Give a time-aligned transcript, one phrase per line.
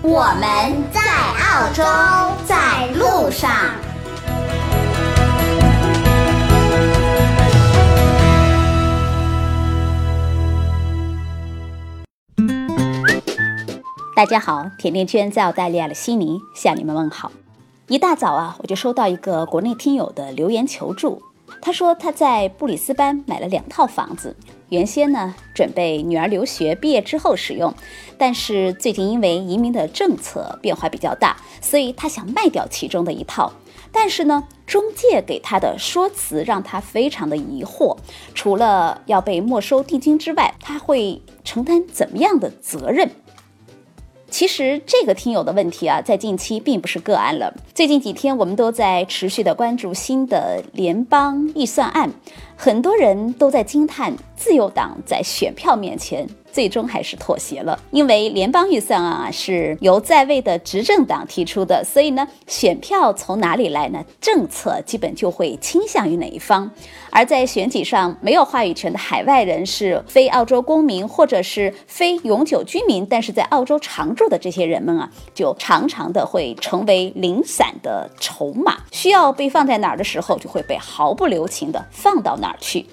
[0.00, 1.82] 我们在澳洲，
[2.46, 3.50] 在路上。
[14.14, 17.32] 大家好，甜甜圈在澳大利亚的悉尼向你们问好。
[17.88, 21.20] 一大早啊，我就收到一个国内听友的留言求助。
[21.60, 24.36] 他说他在布里斯班买了两套房子，
[24.68, 27.74] 原先呢准备女儿留学毕业之后使用，
[28.16, 33.52] 但是最近因为移民的政策变化比较大，所以他想卖掉其中的一套。
[33.90, 37.96] 但是呢，中介给他的说辞让他非常的疑惑，
[38.34, 43.10] 除了要被没收定金之外，他会承担怎么样的责任？
[44.30, 47.52] 其实这个听友的问题啊，在近期并不是个案了。
[47.74, 52.10] 最近几天，我们都在持续的关注新的联邦预算案，
[52.56, 56.28] 很多人都在惊叹自由党在选票面前。
[56.52, 64.04] 最终还是妥协了，因为联邦预算啊是由在位的执政党提出的，所以呢，选票从哪里来呢？
[64.20, 66.70] 政策基本就会倾向于哪一方。
[67.10, 82.84] 而在选举上没有话语权的海外人士、非澳洲公民或者是非永久居民，但是在澳洲常住的这些人们啊，就常常的会成为零散的筹码，需要被放在哪儿的时候，就会被毫不留情的放到哪儿去。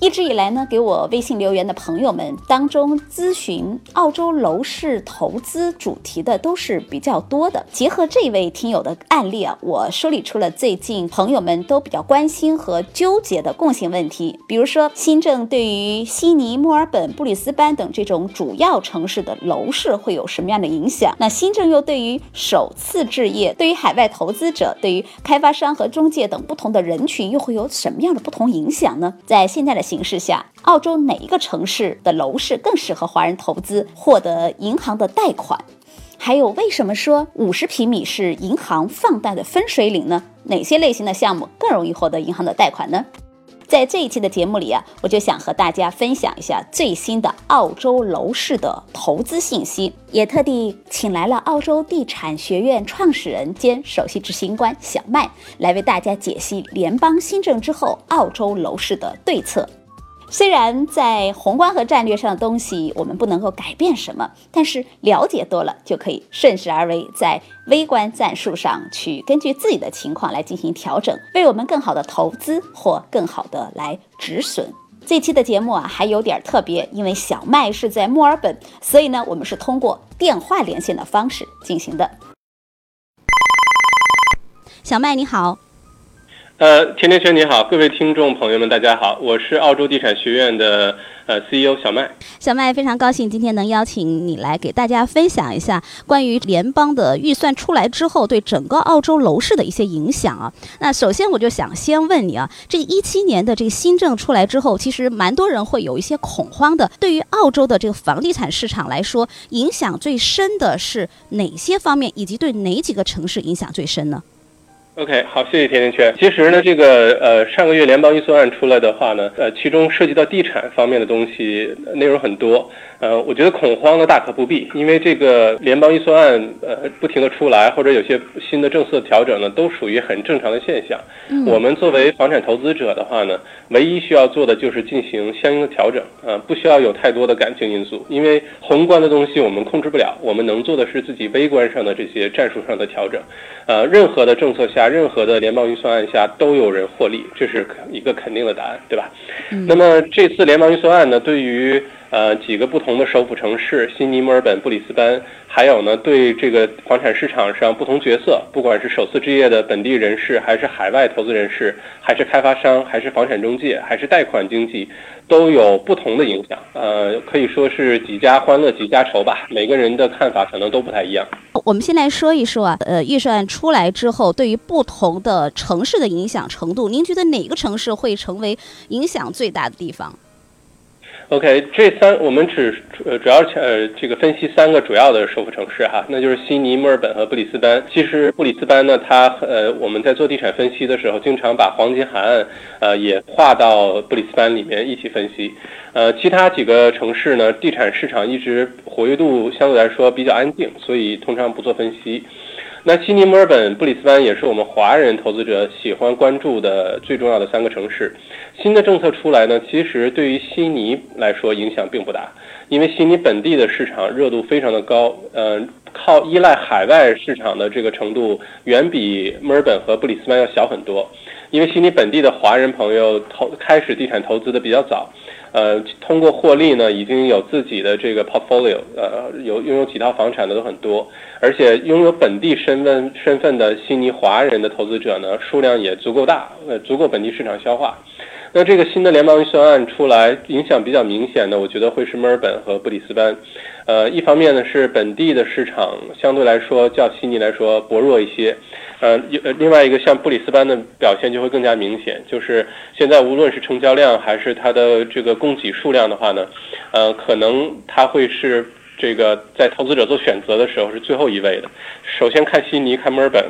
[0.00, 7.66] 一直以来呢，给我微信留言的朋友们当中，咨询澳洲楼市投资主题的都是比较多的。
[7.72, 14.38] 结合这位听友的案例啊，我梳理出了最近朋友们都比较关心和纠结的共性问题。
[14.46, 21.12] 比如说，新政对于悉尼、墨尔本、布里斯班等这种主要城市的楼市会有什么样的影响？
[21.18, 29.14] 那新政又对于首次置业、对于海外投资者、对于开发商和中介等不同的人群又会有什么样的不同影响呢？
[29.26, 35.58] 在现在的形势下，澳洲哪一个城市的楼市更适合华人投资，获得银行的贷款？
[36.18, 40.22] 还有，为什么说五十平米是银行放贷的分水岭呢？
[40.42, 43.06] 哪些类型的项目更容易获得银行的贷款呢？
[43.68, 59.68] 在这一期的节目里啊，我就想和大家分享一下最新的澳洲楼市的投资信息，也特地请来了澳洲地产学院创始人兼首席执行官小麦来为大家解析联邦新政之后澳洲楼市的对策。
[60.30, 74.72] 虽然在宏观和战略上的东西我们不能够改变什么，但是了解多了就可以顺势而为，在微观战术上去根据自己的情况来进行调整，为我们更好的投资或更好的来止损。
[75.06, 82.10] 这期的节目啊还有点特别，因为小麦是在墨尔本，所以呢我们是通过电话连线的方式进行的。
[84.82, 85.67] 小麦你好。
[86.58, 90.92] 呃，甜甜圈你好，各位听众朋友们，大家好，我是澳洲地产学院的
[91.26, 92.10] 呃 CEO 小麦。
[92.40, 100.52] 小麦非常高兴今天能邀请你来给大家分享一下关于联邦的预算出来之后对整个澳洲楼市的一些影响啊。
[100.80, 106.90] 那首先我就想先问你啊，这一七年的这个新政出来之后，其实蛮多人会有一些恐慌的。
[106.98, 114.20] 对于澳洲的这个房地产市场来说，影响最深的是哪些方面，以及对哪几个城市影响最深呢
[114.98, 116.12] ？OK，好，谢谢甜甜圈。
[116.18, 122.68] 其实呢，这个呃，上个月联邦预算案出来的话呢，呃，其中涉及到地产方面的东西内容很多。
[123.00, 128.20] 呃，我觉得恐慌呢大可不必，因为这个联邦预算案呃不停的出来，或者有些
[128.50, 130.98] 新的政策调整呢，都属于很正常的现象。
[131.46, 133.38] 我们作为房产投资者的话呢，
[133.68, 143.20] 唯一需要做的就是进行相应的调整，啊，不需要有太多的感情因素，因为宏观的东西我们控制不了，我们能做的是自己微观上的这些战术上的调整。
[143.66, 149.08] 呃，任何的政策下，任何的联邦预算案下，都有人获利，这是一个肯定的答案，对吧？
[149.68, 164.88] 那么这次联邦预算案呢，对于呃，几个不同的首府城市，悉尼、墨尔本、布里斯班，还有呢，对这个房产市场上不同角色，不管是首次置业的本地人士，还是海外投资人士，还是开发商，还是房产中介，还是贷款经济，
[165.28, 166.58] 都有不同的影响。
[166.72, 171.26] 呃，可以说是几家欢乐几家愁吧，每个人的看法可能都不太一样。
[171.64, 178.56] 我们先来说一说啊，呃，预算出来之后，对于不同的城市的影响程度，您觉得哪个城市会成为
[178.88, 180.18] 影响最大的地方？
[181.30, 187.84] OK，这三我们只呃主要呃这个分析三个主要的首府城市哈，那就是悉尼、墨尔本和布里斯班。
[187.92, 192.46] 其实布里斯班呢，它呃我们在做地产分析的时候，经常把黄金海岸
[192.80, 195.52] 呃也划到布里斯班里面一起分析。
[195.92, 202.22] 呃，其他几个城市呢，地产市场一直活跃度相对来说比较安静，所以通常不做分析。
[202.88, 208.16] 那悉尼、墨尔本、布里斯班也是我们华人投资者喜欢关注的最重要的三个城市。
[208.62, 212.32] 新的政策出来呢，其实对于悉尼来说影响并不大，
[212.70, 221.06] 因为悉尼本地的市场热度非常的高，嗯，靠依赖海外市场的这个程度远比墨尔本和布里斯班要小很多。
[221.50, 225.10] 因为悉尼本地的华人朋友投开始地产投资的比较早。
[225.50, 231.08] 呃，通过获利呢，已经有自己的这个 portfolio，呃，有拥有几套房产的都很多，
[231.40, 237.98] 而且拥有本地身份身份的悉尼华人的投资者呢，数量也足够大，呃，足够本地市场消化。
[238.52, 243.36] 那这个新的联邦预算案出来，影响比较明显的，我觉得会是墨尔本和布里斯班。
[243.84, 248.56] 呃，一方面呢是本地的市场相对来说较悉尼来说薄弱一些，
[249.00, 252.66] 呃，呃，另外一个像布里斯班的表现就会更加明显，就是
[252.96, 256.46] 现在无论是成交量还是它的这个供给数量的话呢，
[256.90, 258.66] 呃，可能它会是
[258.98, 261.70] 这个在投资者做选择的时候是最后一位的。
[262.02, 263.44] 首先看悉尼，看墨尔本。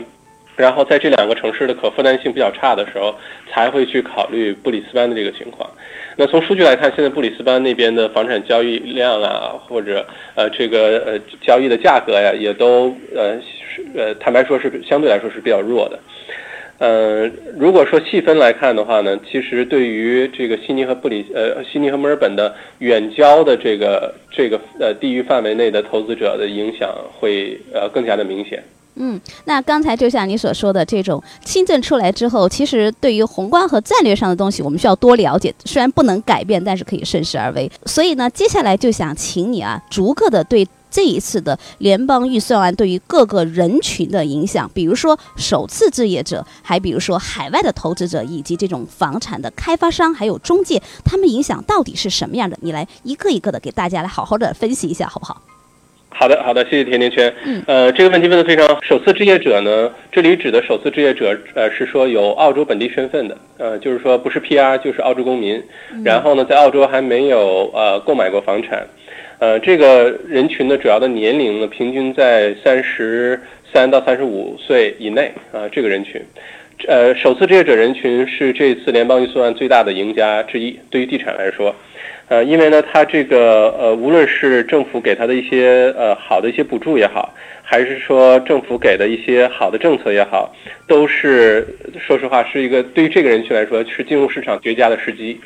[0.59, 3.15] 然后在这两个城市的可负担性比较差的时候，
[3.49, 5.71] 才会去考虑布里斯班的这个情况。
[6.17, 13.39] 那从数据来看，现在布里斯班那边的房产交易量啊，或者呃这个呃交易的价格呀，也都呃
[13.95, 15.99] 呃坦白说是相对来说是比较弱的。
[16.79, 28.61] 呃，如果说细分来看的话呢，其实对于这个悉尼和布里呃悉尼和墨尔本的远郊的这个这个呃地域范围内的投资者的影响会呃更加的明显。
[29.01, 35.55] 嗯，那刚才就像你所说的，这种新政出来之后，其实对于宏观和战略上的东西，我们需要多了解。
[35.65, 37.71] 虽然不能改变，但是可以顺势而为。
[37.87, 52.59] 所以呢，接下来就想请你啊，逐个的对这一次的联邦预算案对于各个人群的影响，比如说首次置业者，还比如说海外的投资者，以及这种房产的开发商，还有中介，他们影响到底是什么样的？
[52.63, 55.41] 你来一个一个的给大家来好好的分析一下，好不好？
[56.11, 57.33] 好的，好的，谢谢甜甜圈。
[57.45, 58.67] 嗯，呃，这个问题问的非常。
[58.83, 65.63] 首次置业者呢，这里指的首次置业者，呃，是说有澳洲本地身份的，呃，就是说不是 PR 就是澳洲公民，
[66.05, 68.85] 然后呢，在澳洲还没有呃购买过房产，
[69.39, 73.41] 呃，这个人群的主要的年龄呢，平均在三十
[73.73, 76.21] 三到三十五岁以内啊，这个人群，
[76.87, 81.75] 呃，首次置业者人群是这次联邦预算案最大的赢家之一，对于地产来说。
[82.29, 90.55] 呃，因为呢，他这个呃，无论是政府给他的一些呃好的一些补助也好，还是说政府给的一些好的政策也好，
[90.87, 91.67] 都是
[91.99, 95.41] 说实话是一个对于这个人群来说是进入市场绝佳的时机。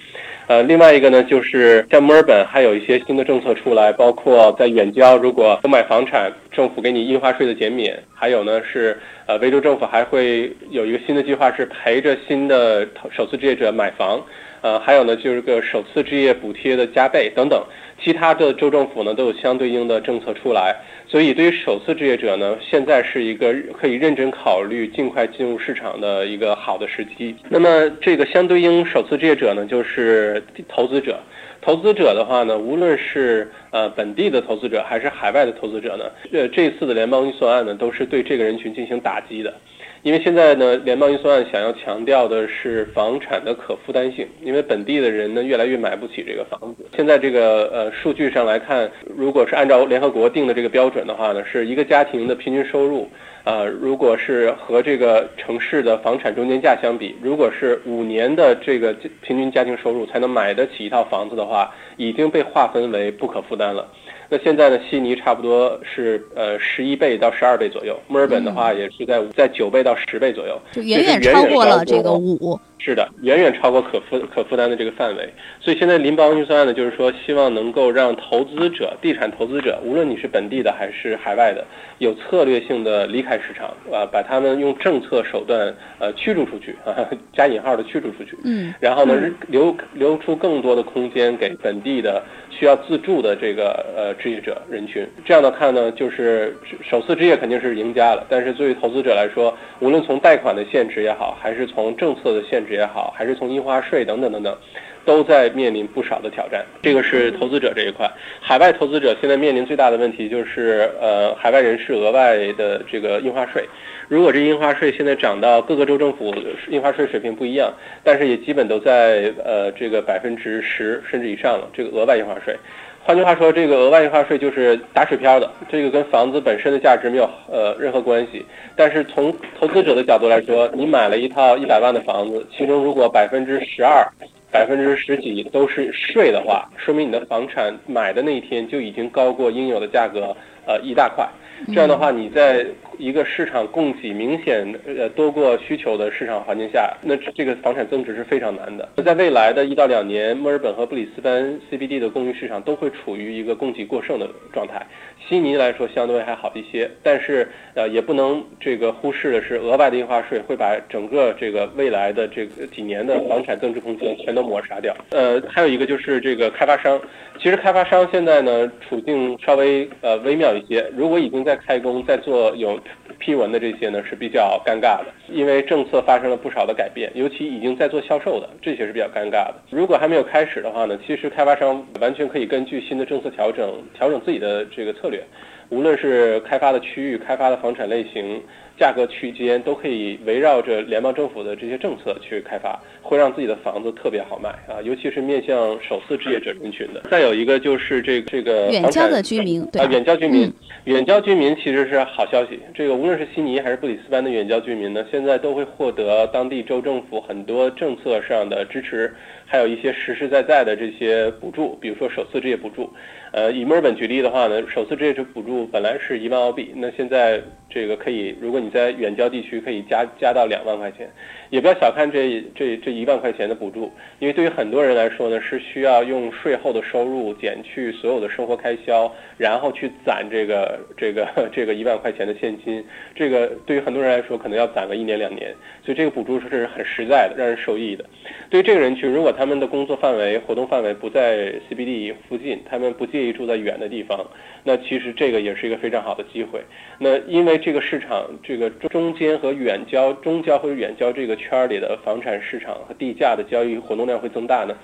[0.49, 14.21] 呃，另外一个呢，就是像墨尔本还有一些新的政策出来，包括在远郊如果购买房产，政府给你印花税的减免，还有呢是呃，维州政府还会有一个新的计划是陪着新的首次置业者买房。
[14.63, 17.61] 呃，还有呢，就是个首次置业补贴的加倍等等，
[18.03, 20.75] 其他的州政府呢都有相对应的政策出来，
[21.07, 27.35] 所以对于首次置业者呢，现在是一个可以认真考虑尽快进入市场的一个好的时机。
[27.49, 31.21] 那么这个相对应首次置业者呢，就是投资者。
[31.65, 39.55] 投资者的话呢，无论是呃本地的投资者还是海外的投资者呢，呃这次的联邦预算案呢，都是对这个人群进行打击的。
[40.03, 46.85] 因为现在呢，联邦预算案想要强调的是房产的可负担性，因为本地的人呢越来越买不起这个房子。
[46.97, 53.09] 现在这个呃数据上来看，如果是按照联合国定的这个标准的话呢，是一个家庭的平均收入，
[53.45, 63.87] 啊，如果是和这个城市的房产中间价相比，如果是五年的这个平均家庭收入才能买得起一套房子的话，已经被划分为不可负担了。
[64.33, 64.81] 那现在呢？
[64.89, 72.59] 悉尼差不多是呃十一倍到十二倍左右，墨尔本的话也是在在九倍到十倍左右，就远远超过了这个五。
[72.85, 75.33] 是的，远远超过可负可负担的这个范围。
[75.61, 81.65] 所以现在联邦预算案呢，就是说希望能够让投资者、地产投资者，无论你是本地的还是海外的，
[81.99, 88.37] 有策略性的离开市场啊，把他们用政策手段呃驱逐出去啊， 加引号的驱逐出去。
[88.43, 88.75] 嗯。
[88.81, 89.15] 然后呢，
[89.47, 92.21] 留留出更多的空间给本地的
[92.51, 95.07] 需要自住的这个呃置业者人群。
[95.25, 98.27] 这样的看呢，就是首次置业肯定是赢家了。
[98.29, 102.72] 但是对于投资者来说，无论从贷款的限制也好，还是从政策的限制。
[102.73, 104.57] 也好，还是从印花税等等等等，
[105.05, 106.65] 都在面临不少的挑战。
[106.83, 108.11] 这个是投资者这一块，
[108.41, 113.69] 海外投资者现在面临最大的问题就是呃，海外人士额外的这个印花税。
[114.09, 116.35] 如果这印花税现在涨到各个州政府
[116.69, 122.55] 印花税水平不一样，但是也基本都在呃这个百分之十甚至以上了，这个额外印花税。
[123.05, 128.47] 换句话说，这个额外印花税就是打水漂的，这个跟房子本身的价值没有呃任何关系。
[128.77, 134.07] 但是从投资者的角度来说，你买了一套一百万的房子，其中如果百分之十二、
[134.53, 141.29] 百分之十几都是税的话，说明你的房产买的那一天就已经高过应有的价格呃一大块。
[141.69, 142.67] 这样的话，你在
[142.99, 148.89] 一个市场供给明显呃多过需求的市场环境下，那这个房产增值是非常难的。
[149.05, 154.85] 在未来的一到两年，墨尔本和布里斯班 CBD 的公寓市场都会处于一个供给过剩的状态。
[155.29, 164.95] 悉尼来说相对还好一些，但是呃也不能这个忽视的是，额外的印花税会把整个这个未来的这个几年的房产增值空间全都抹杀掉。
[165.11, 167.01] 呃，还有一个就是这个开发商，
[167.39, 172.79] 其实开发商现在呢处境稍微呃微妙一些，如果已经在开工在做有
[173.19, 179.55] 批文的这些呢是比较尴尬的，因为政策发生了不少的改变，尤其已经在做销售的这些是比较尴尬的。
[179.71, 185.23] 如果还没有开始的话呢，其实开发商完全可以根据新的政策调整调整自己的这个策略。
[185.69, 188.43] 无论是开发的区域、开发的房产类型、
[188.83, 197.01] 价格区间，都可以围绕着联邦政府的这些政策去开发，会让自己的房子特别好卖啊，尤其是面向首次置业者人群的。
[197.09, 200.53] 再有一个就是这这个远郊的居民，啊，远郊居民，
[200.87, 202.59] 远郊居民其实是好消息。
[202.75, 209.15] 这个无论是悉尼还是布里斯班的远郊居民呢，现在都会获得当地州政府很多政策上的支持，
[209.53, 212.89] 还有一些实实在在的这些补助，比如说首次置业补助。
[213.33, 221.11] 呃，以墨尔本举例的话呢，首次置业者补助本来是一万澳币，那现在这个可以，如果你在远郊地区，可以加加到两万块钱。
[221.49, 223.91] 也不要小看这这这一万块钱的补助，
[224.21, 232.83] 因为对于很多人来说呢，是需要用税后的收入减去所有的生活开销，然后去攒这个这个这个一万块钱的现金。
[233.15, 235.55] 这个对于很多人来说，可能要攒个一年两年，
[235.85, 238.05] 所以这个补助是很实在的，让人受益的。
[238.51, 244.25] 对于这个人群，如果他他们的工作范围、活动范围不在 CBD 附近，他们不介意住在远的地方，
[244.63, 246.61] 那其实这个也是一个非常好的机会。
[246.97, 254.77] 那因为这个市场，这个中间和远郊、中郊或者远郊这个圈里的房产市场和地价的交易活动量会增大呢，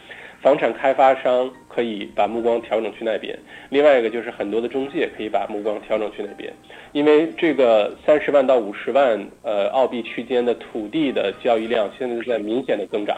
[0.43, 3.39] 房产开发商可以把目光调整去那边。
[3.69, 6.53] 另外一个就是很多的中介可以把目光调整去那边，
[6.91, 13.17] 因为这个三十万到五十万呃澳币区间的土地的交易量现在在明显的增长。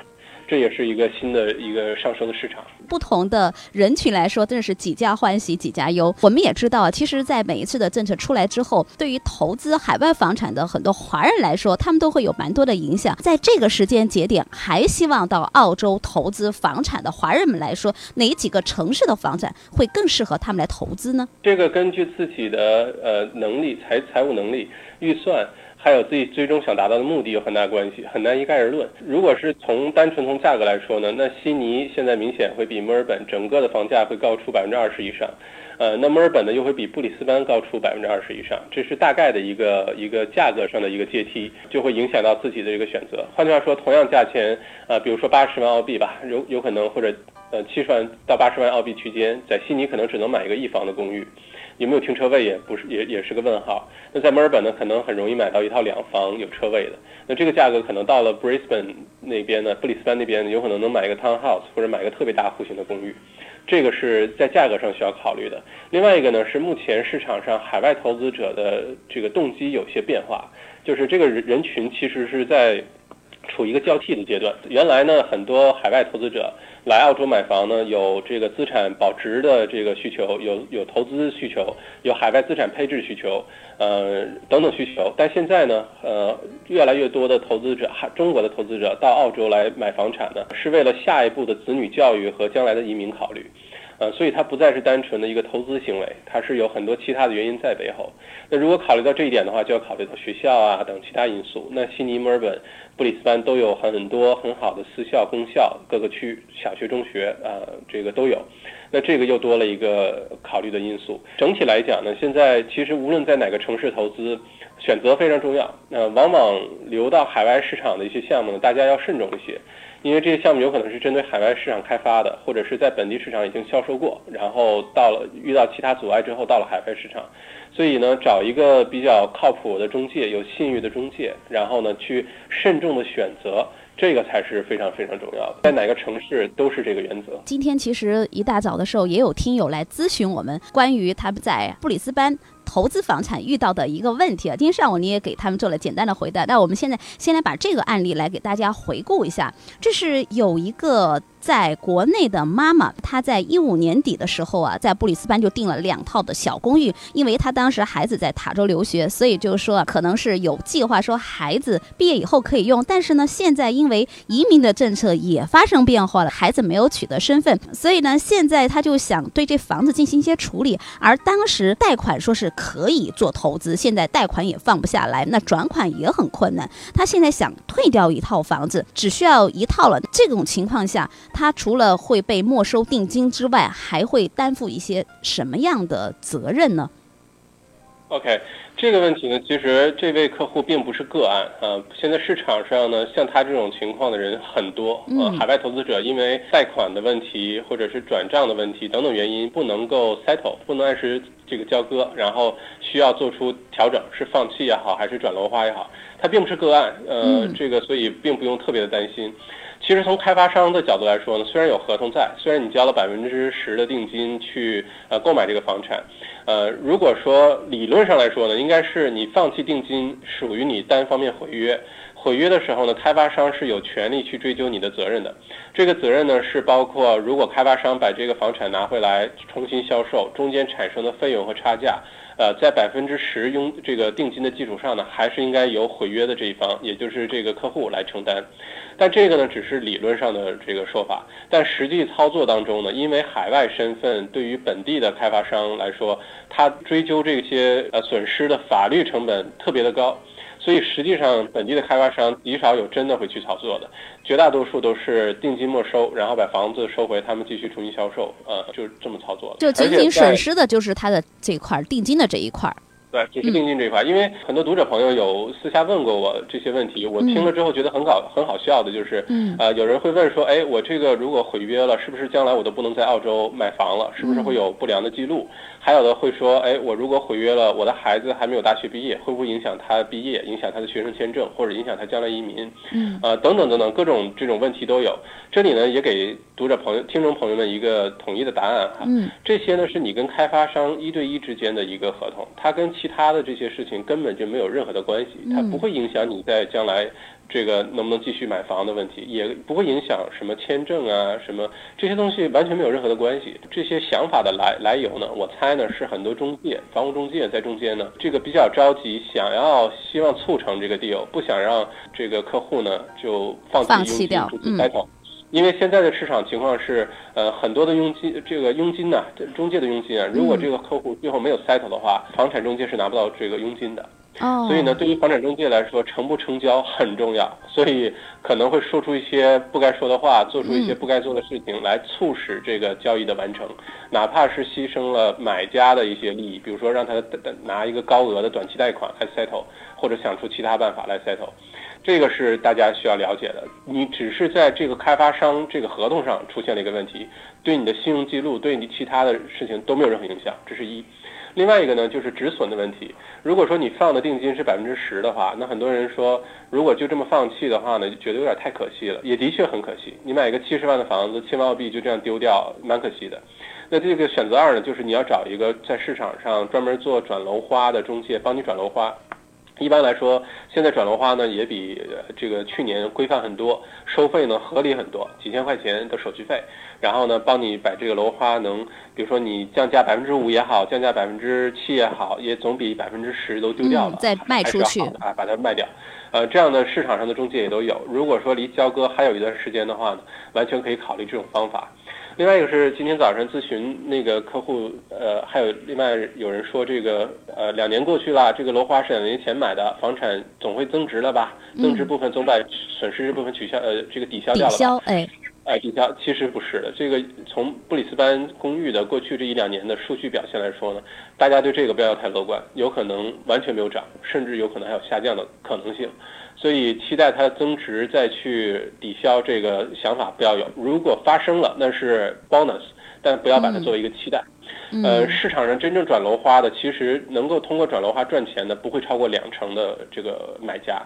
[0.50, 2.64] 这也是一个新的一个上升的市场。
[2.88, 6.12] 不同的人群来说，真的是几家欢喜几家忧。
[6.20, 13.16] 我们也知道，其实，在每一次的政策出来之后，对于投资海外房产的很多华人来说，他们都会有蛮多的影响。
[13.20, 21.28] 在这个时间节点，还希望到澳洲投资房产的华人们来说，哪几个城市的房产会更适合他们来投资呢？
[21.44, 25.48] 这个根据自己的呃能力、财财务能力、预算。
[25.82, 28.86] 还有自己最终想达到的目的有很大关系，很难一概而论。
[29.06, 35.26] 如果是从单纯从价格来说呢，那悉尼现在明显会比墨尔本整个的房价会高出百分之二十以上，
[35.78, 43.24] 呃，那墨尔本呢又会比布里斯班高出百分之二十以上，这是大概的一个一个价格上的一个阶梯，就会影响到自己的一个选择。
[43.34, 47.10] 换句话说，同样价钱，呃，比如说八十万澳币吧，有有可能或者
[47.52, 51.26] 呃七十万到八十万澳币区间，在悉尼可能只能买一个一房的公寓。
[51.80, 53.88] 有没有停车位也不是也也是个问号。
[54.12, 56.92] 那在墨尔本呢，可能很容易买到一套两房有车位的。
[57.26, 63.14] 那这个价格可能到了 Brisbane 那边呢，布里斯班那边有可能能买一个 townhouse 或者买一个特别大户型的公寓。
[63.66, 65.62] 这个是在价格上需要考虑的。
[65.88, 70.50] 另外一个呢，是目前市场上海外投资者的这个动机有些变化，
[70.84, 72.84] 就是这个人人群其实是在
[73.50, 74.54] 处于一个交替的阶段。
[74.68, 76.52] 原来呢，很多海外投资者。
[76.86, 83.44] 来澳洲买房呢，有这个资产保值的这个需求，有有投资需求，有海外资产配置需求，
[83.76, 85.12] 呃等等需求。
[85.14, 86.34] 但现在呢，呃，
[86.68, 93.44] 越来越多的投资者，中国的投资者到澳洲来买房产呢，是为了下一步的子女教育和将来的移民考虑。
[93.98, 98.10] 呃，所以它不再是单纯的一个投资行为，它是有很多其他的原因在背后。
[98.48, 101.68] 那如果考虑到这一点的话，就要考虑到学校啊等其他因素。
[101.70, 102.58] 那悉尼、墨尔本、
[103.00, 108.36] 布里斯班都有很多很好的私校、公校，各个区小学、中学啊，这个都有。
[108.90, 111.18] 那这个又多了一个考虑的因素。
[111.38, 114.38] 整体来讲呢，现在其实无论在哪个城市投资，
[114.78, 115.74] 选择非常重要。
[115.88, 119.58] 那往往流到海外市场的一些项目呢，大家要慎重一些。
[120.02, 127.24] 因为这些项目有可能是针对海外市场开发的，或者是在本地市场已经销售过，然后到了遇到其他阻碍之后到了海外市场，
[127.72, 135.56] 所以呢，找一个比较靠谱的中介、有信誉的中介，然后呢去慎重的选择这个才是非常非常重要的。
[135.62, 137.40] 在哪个城市都是这个原则。
[137.44, 142.38] 今天其实一大早的时候，也有听友来咨询我们关于他们在布里斯班。
[142.72, 146.44] 投资房产遇到的一个问题啊，今天上午你也给他们做了简单的回答。
[146.44, 149.52] 那我们现在先来把这个案例来给大家回顾一下。
[149.80, 162.84] 这是有一个在国内的妈妈，她在一五年底的时候啊，在布里斯班就订了两套的小公寓，因为她当时孩子在塔州留学，所以就是说可能是有计划说孩子毕业以后可以用。
[162.84, 170.78] 但是呢，现在因为移民的政策也发生变化了，孩子没有取得身份，所以呢，现在他就想对这房子进行一些处理。
[171.00, 172.52] 而当时贷款说是。
[172.56, 176.68] 可以做投资，现在贷款也放不下来，那转款也很困难。
[176.92, 179.98] 他现在想退掉一套房子，只需要一套了。
[180.12, 186.90] 这种情况下，他除了会被没收定金之外，还会担负一些什么样的责任呢
[188.08, 188.40] ？OK。
[188.76, 191.76] 这个问题呢，其实这位客户并不是个案啊。
[191.94, 195.04] 现在市场上呢，像他这种情况的人很多。
[195.08, 206.94] 呃，海外投资者因为贷款的问题，或者是转账的问题等等原因，不能够 settle，不能按时这个交割，然后需要做出调整，是放弃也好，还是转楼花也好，他并不是个案。
[207.06, 209.30] 呃，这个所以并不用特别的担心。
[209.80, 216.02] 其实从开发商的角度来说呢，虽然有合同在，虽然你交了百分之十的定金去呃购买这个房产，
[216.44, 221.80] 呃，如果说理论上来说呢，应该是你放弃定金属于你单方面毁约，
[222.14, 225.34] 毁约的时候呢，开发商是有权利去追究你的责任的。
[225.72, 231.98] 这个责任呢是包括如果开发商把这个房产拿回来重新销售，中间产生的费用和差价。
[232.40, 238.42] 呃，在百分之十佣这个定金的基础上呢，还是应该由毁约的这一方，也就是这个客户来承担。
[238.96, 241.26] 但这个呢，只是理论上的这个说法。
[241.50, 246.18] 但实际操作当中呢，因为海外身份对于本地的开发商来说，
[246.48, 250.18] 他追究这些呃损失的法律成本特别的高。
[250.60, 253.90] 所以实际上，本地的开发商极少有真的会去操作的，
[254.22, 259.58] 绝大多数都是定金没收，然后把房子收回，他们继续重新销售，呃，就是这么操作的。
[259.58, 262.70] 就仅仅损失的就是他的这块定金的这一块。
[263.10, 269.24] 对，只是定金这一块，因为很多读者朋友有私下问过我这些问题，我听了之后觉得很搞很好笑的，就是，
[269.58, 274.12] 呃，有人会问说，哎，我这个如果毁约了，是不是将来我都不能在澳洲买房了？
[274.16, 275.48] 是不是会有不良的记录？
[275.82, 282.70] 还有的会说，哎，我如果毁约了，我的孩子还没有大学毕业，会不会影响他毕业，影响他的学生签证，或者影响他将来移民？
[282.92, 285.18] 嗯，呃，等等等等，各种这种问题都有。
[285.50, 289.04] 这里呢，也给读者朋友、听众朋友们一个统一的答案哈。
[289.06, 297.10] 嗯，这些呢是你跟开发商一对一之间的一个合同，它跟其他的这些事情根本就没有任何的关系，它不会影响你在将来。
[297.52, 303.58] 这个能不能继续买房的问题，也不会影响什么签证啊，什么这些东西完全没有任何的关系。
[303.68, 315.08] 这些想法的来来由呢，我猜呢是很多中介、房屋中介在中间呢，这个比较着急，想要希望促成这个 deal，不想让这个客户呢就放弃佣金出去 settle。
[315.50, 324.08] 因为现在的市场情况是，呃，很多的佣金，这个佣金呢，中介的佣金啊，如果这个客户最后没有 settle 的话，房产中介是拿不到这个佣金的。
[324.68, 328.10] 所以呢，对于房产中介来说，成不成交很重要，所以
[328.42, 333.68] 可能会说出一些不该说的话，做出一些不该做的事情，来促使这个交易的完成，
[334.08, 337.12] 哪怕是牺牲了买家的一些利益，比如说让他
[337.64, 339.64] 拿一个高额的短期贷款来 settle，
[339.96, 341.50] 或者想出其他办法来 settle，
[342.02, 343.64] 这个是大家需要了解的。
[343.84, 347.28] 你只是在这个开发商这个合同上出现了一个问题，
[347.62, 351.04] 对你的信用记录，对你其他的事情都没有任何影响，这是一。
[351.54, 353.12] 另外一个呢，就是止损的问题。
[353.42, 359.20] 如果说你放的定金是百分之十的话，那很多人说，如果就这么放弃的话呢，就觉得有点太可惜了。
[359.24, 363.42] 也的确很可惜，你买一个七十万的房子，七万澳币就这样丢掉，蛮可惜的。
[363.88, 369.12] 那这个选择二呢，就是你要找一个在市场上专门做转楼花的中介，帮你转楼花。
[369.80, 372.00] 一般来说，现在转楼花呢也比
[372.36, 376.62] 这个去年规范很多，收费呢合理很多，几千块钱的手续费，
[377.00, 385.86] 然后呢帮你把这个楼花能，比如说你降价百分之五也好，降价百分之七也好，也总比百分之十都丢掉了，再卖出去啊，把它卖掉。
[386.30, 388.00] 呃，这样的市场上的中介也都有。
[388.06, 390.20] 如果说离交割还有一段时间的话呢，
[390.52, 391.90] 完全可以考虑这种方法。
[392.36, 401.54] 另外一个是今天早上咨询那个客户，呃，还有另外有人说这个，呃，两年过去了，这个楼花是两年前买的，房产总会增值了吧？
[401.76, 402.54] 增值部分总把
[402.98, 404.70] 损失这部分取消，呃，这个抵消掉了。
[404.70, 405.28] 抵消，哎，
[405.64, 406.92] 哎，抵消，其实不是的。
[406.96, 411.00] 这个从布里斯班公寓的过去这一两年的数据表现来说呢，
[411.36, 416.08] 大家对这个不要太乐观，有可能完全没有涨，甚至有可能还有下降的可能性。
[416.60, 420.66] 所以期待它的增值再去抵消这个想法不要有。
[420.76, 422.82] 如果发生了，那是 bonus，
[423.22, 424.44] 但不要把它作为一个期待。
[425.04, 431.00] 呃，市场上真正转楼花的，其实能够通过转楼花赚钱的，不会超过两成的这个买家，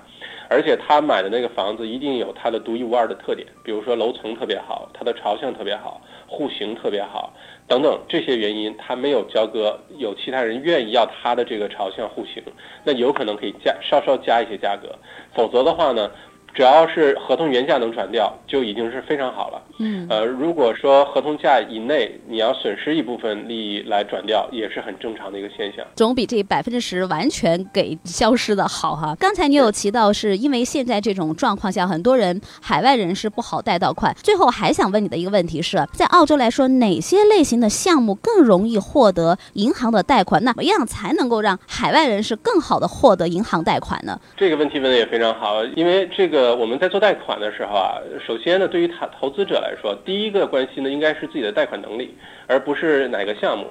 [0.48, 7.32] 而且他买的那个房子一定有它的独一无二的特点，比如说楼层特别好，它的朝向特别好，户型特别好，
[7.66, 12.42] 等等这些原因，他没有交割，有其他人愿意要他的这个朝向户型，
[12.84, 14.98] 那有可能可以加稍稍加一些价格，
[15.34, 16.10] 否则的话呢？
[16.54, 19.60] 只要是合同原价能转掉，就已经是非常好了。
[19.80, 25.84] 嗯，呃，如果说合同价以内你要损失一部分利益来转掉，也是很正常的一个现象。
[25.96, 29.16] 总比这百分之十完全给消失的好哈。
[29.18, 34.14] 刚才你有提到，是因为现在这种状况下，很多人海外人士不好贷到款。
[34.22, 40.44] 最后还想问你的一个问题是在澳洲来说，哪些类型的项目更容易获得银行的贷款？
[40.44, 44.20] 那怎么样才能够让海外人士更好的获得银行贷款呢？
[44.36, 46.43] 这个问题问的也非常好，因为这个。
[46.44, 52.14] 呃，我们在做贷款的时候啊，首先呢，对于他投资者来说，第一个关心的应该是自己的贷款能力，
[52.46, 53.66] 而不是哪个项目。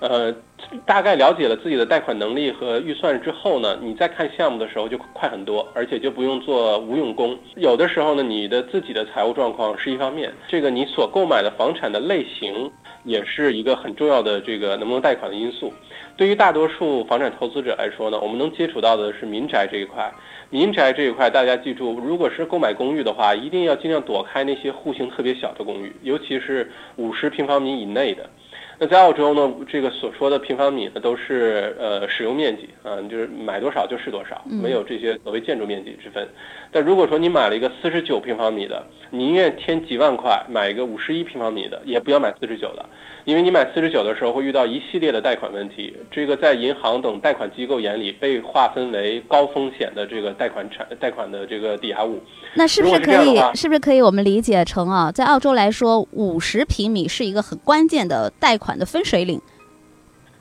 [0.00, 0.34] 呃，
[0.84, 7.38] 大概了解了自己的贷款能力和预算之后呢，你再看项目的时候就快很多，而且就不用做无用功。
[7.56, 12.70] 有的时候呢，你的自己的财务状况是一方面，这个你所购买的房产的类型
[13.04, 15.72] 也是一个很重要的这个能不能贷款的因素。
[16.16, 20.12] 对于大多数房产投资者来说呢，我们能接触到的是民宅这一块。
[20.50, 28.28] 民宅这一块，大家记住，如果是购买公寓的话，一定要尽量躲开那些户型特别小的公寓，尤其是五十平方米以内的。
[28.78, 36.28] 那在澳洲呢，这个所说的平方米呢，都是呃使用面积啊，就是买多少就是多少，没有这些所谓建筑面积之分。
[36.72, 42.84] 但如果说你买了一个四十九平方米的，宁愿添几万块买一个五十一平方米的，也不要买四十九的，
[43.24, 45.94] 因为你买四十九的时候会遇到一系列的贷款问题。
[46.10, 52.18] 这个在银行等贷款机构眼里被划分为高风险的这个贷款产贷款的这个抵押物。
[52.54, 53.40] 那是不是可以？
[53.54, 59.40] 是不是可以我们理解成啊，在澳洲来说，五十平米是一个很关键的贷款的分水岭。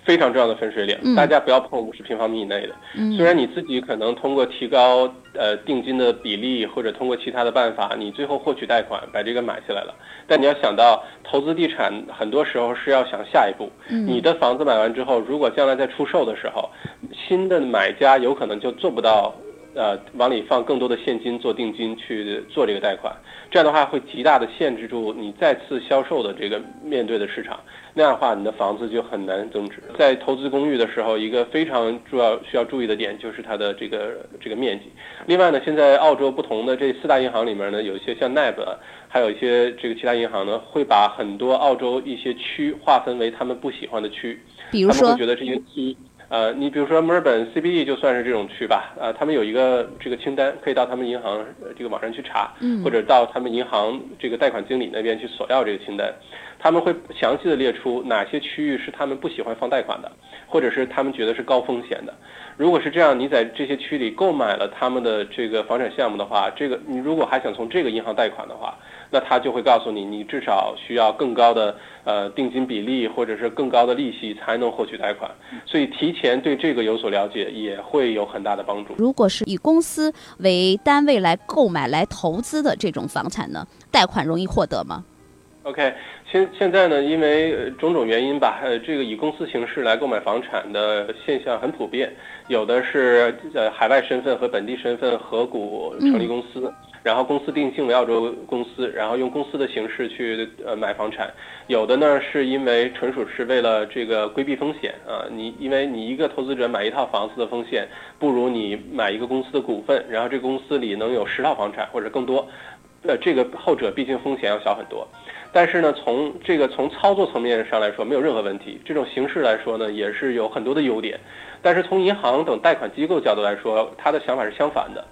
[0.05, 2.75] 非常重要的分水岭，大家不要碰五十平方米以内的。
[3.15, 9.95] 虽然你自己可能通过提高呃定金的比例，或者通过其他的办法，你最后获取贷款把这个买下来了。
[10.27, 13.71] 但你要想到，投资地产很多时候是要想下一步。
[13.87, 16.69] 你的房子买完之后，如果将来在出售的时候，
[17.13, 19.33] 新的买家有可能就做不到。
[19.75, 23.11] 呃，往里放更多的现金做定金去做这个贷款，
[23.49, 27.59] 这样的话会极大的限制住你再次销售的这个面对的市场。
[27.95, 29.83] 那样的话，你的房子就很难增值。
[29.97, 34.85] 在投资公寓的时候，一个非常重要需要注意的点就是它的这个这个面积。
[35.25, 38.55] 另外呢，现在澳洲不同的这四大银行里面呢，有一些像 NAB，
[39.07, 44.39] 还有一些这个其他银行呢，会把很多澳洲一些区划分为他们不喜欢的区，
[44.71, 45.95] 比如说会觉得这些区。
[46.33, 51.45] 呃，你比如说墨尔本 CBD 就算是这种区吧，呃，他们有一个这个清单，可以到他们银行
[51.77, 52.51] 这个网上去查，
[52.83, 56.11] 或者到他们银行这个贷款经理那边去索要这个清单，
[56.57, 60.11] 他们会详细的列出哪些区域是他们不喜欢放贷款的，
[60.47, 62.11] 或者是他们觉得是高风险的。
[62.57, 68.75] 如果是这样，你在这些区里购买了他们的这个房产项目的话，这个你如果还想从这个银行贷款的话。
[69.13, 75.29] 那他就会告诉你，你至少需要更高的呃定金比例，或者是更高的利息才能获取贷款。
[75.67, 78.95] 所以提前对这个有所了解，也会有很大的帮助。
[78.97, 85.05] 如果是以公司为单位来购买、来投资的这种房产呢，贷款容易获得吗
[85.61, 85.93] ？OK，
[86.31, 92.11] 现现在呢，因为种种原因吧，呃，这个以公司形式来购买房产的现象很普遍，
[92.47, 96.73] 有的是呃海外身份和本地身份合股成立公司。
[97.03, 101.29] 然后公司定性为澳洲公司，然后用公司的形式去呃买房产，
[101.67, 107.85] 有的呢是因为纯属是为了这个规避风险啊，你因为你一个投资者买一套房子的风险，
[108.17, 112.47] 不如你买一个公司的股份，然后这个公司里能有十套房产或者更多，
[113.05, 115.05] 呃，这个后者毕竟风险要小很多，
[115.51, 121.19] 但是呢，从这个从操作层面上来说没有任何问题，这种形式来说呢也是有很多的优点，
[121.61, 125.05] 但是从银行等贷款机构角度来说，他的想法是相反的。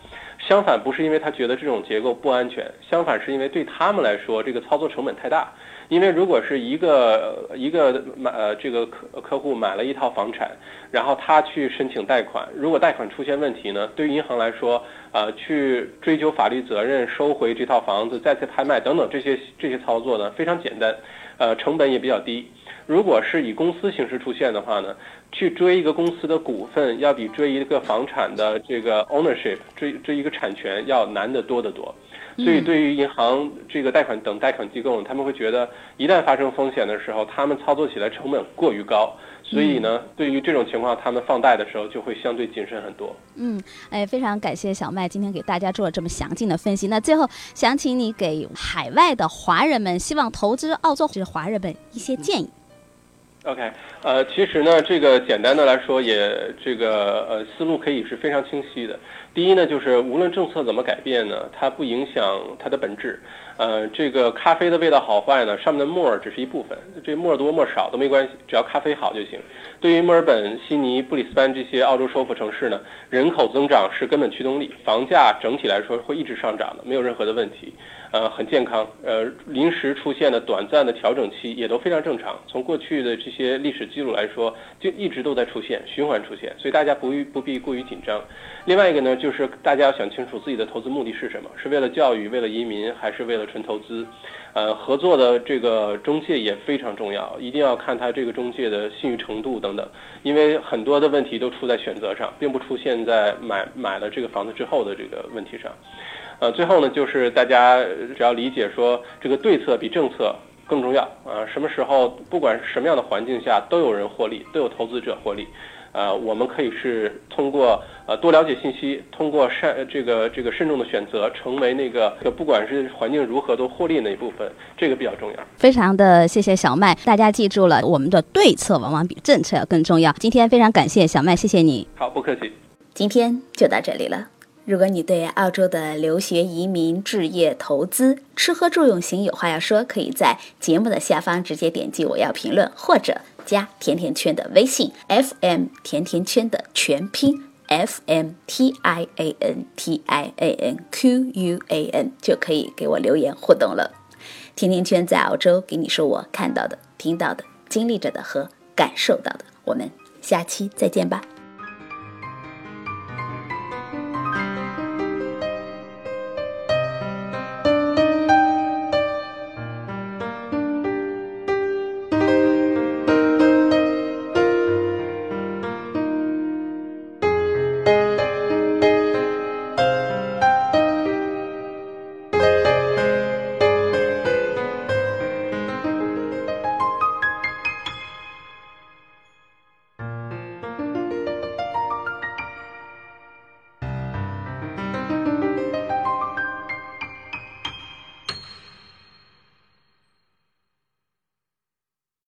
[0.51, 5.49] 相反，不是因为他觉得这种结构不安全，相反是因为对他们来说，这个操作成本太大。
[5.87, 10.51] 因为如果是一个一个买呃这个客客户买了一套房产，
[10.91, 14.83] 然后他去申请贷款，如果贷款出现问题呢，对于银行来说，
[15.13, 20.93] 呃，去追究法律责任、收回这套房子、再次拍卖等等这些这些操作呢，非常简单，
[21.37, 22.51] 呃，成本也比较低。
[22.91, 24.93] 如果是以公司形式出现的话呢？
[25.31, 31.95] 去追一个公司的股份，要比追一个房产的这个 ownership 追追一个产权要难得多得多。
[32.35, 39.15] 所以对于银行这个贷款等贷款机构，他们会觉得一旦发生风险的时候，他们操作起来成本过于高。
[39.41, 43.15] 所以呢，对于这种情况，他们放贷的时候就会相对谨慎很多。
[43.35, 43.57] 嗯，
[43.89, 46.89] 哎，非常感谢小麦今天给大家做了这么详尽的分析。
[46.89, 47.25] 那最后
[47.55, 52.49] 想请你给海外的华人们，希望投资澳洲是华人们一些建议。
[53.43, 53.71] OK，
[54.03, 56.31] 呃，其实呢，这个简单的来说，也
[56.63, 58.99] 这个呃思路可以是非常清晰的。
[59.33, 63.19] 第一呢，就是无论政策怎么改变呢，它不影响它的本质。
[63.57, 69.39] 呃，这个咖啡的味道好坏呢，上面的沫儿只是一部分，这沫儿多沫儿少都没关系，只要咖啡好就行。
[69.79, 77.73] 对于墨尔本、悉尼、布里斯班这些澳洲首府城市呢，人口增长是根本驱动力，房价整体来说会一直上涨的，没有任何的问题。
[78.11, 78.85] 呃，很健康。
[79.03, 82.37] 呃，临时出现的短暂的调整期也都非常正常。
[82.45, 88.21] 从过去的这些历史记录来说，就一直都在出现循环出现，所以大家不不必过于紧张。
[88.65, 94.05] 另外一个呢，就是大家要想清楚自己的投资目的是什么，是为了教育、为了移民，还是为了纯投资？
[94.53, 99.89] 呃，合作的这个中介也非常重要，一定要看他这个中介的信誉程度等等，
[100.23, 105.71] 因为很多的问题都出在选择上，并不出现在买买了这个房子之后的这个问题上。
[106.41, 107.77] 呃，最后呢，就是大家
[108.17, 111.45] 只要理解说，这个对策比政策更重要啊。
[111.53, 115.47] 什么时候，不管是什么样的环境下，都有人获利，都有投资者获利。
[115.91, 125.37] 呃，我们可以是通过呃多了解信息，通过善这个这个慎重的选择，成为那个不管是环境如何都获利那一部分，这个比较重要。
[125.57, 130.11] 非常的谢谢小麦，大家记住了，我们的对策往往比政策要更重要。
[130.13, 131.87] 今天非常感谢小麦，谢谢你。
[131.95, 132.51] 好，不客气。
[132.95, 134.40] 今天就到这里了。
[134.63, 151.89] 如果你对澳洲的留学、移民、置业、投资、吃喝住用行有话要说，可以在节目的下方直接点击“我要评论”，或者加甜甜圈的微信 “FM 甜甜圈”的全拼 “F M T I A N T I A N Q U A
[151.91, 153.91] N”，就可以给我留言互动了。
[154.55, 159.45] 甜甜圈在澳洲给你说我看到的、听到的、经历着的和感受到的。
[159.65, 159.89] 我们
[160.21, 161.21] 下期再见吧。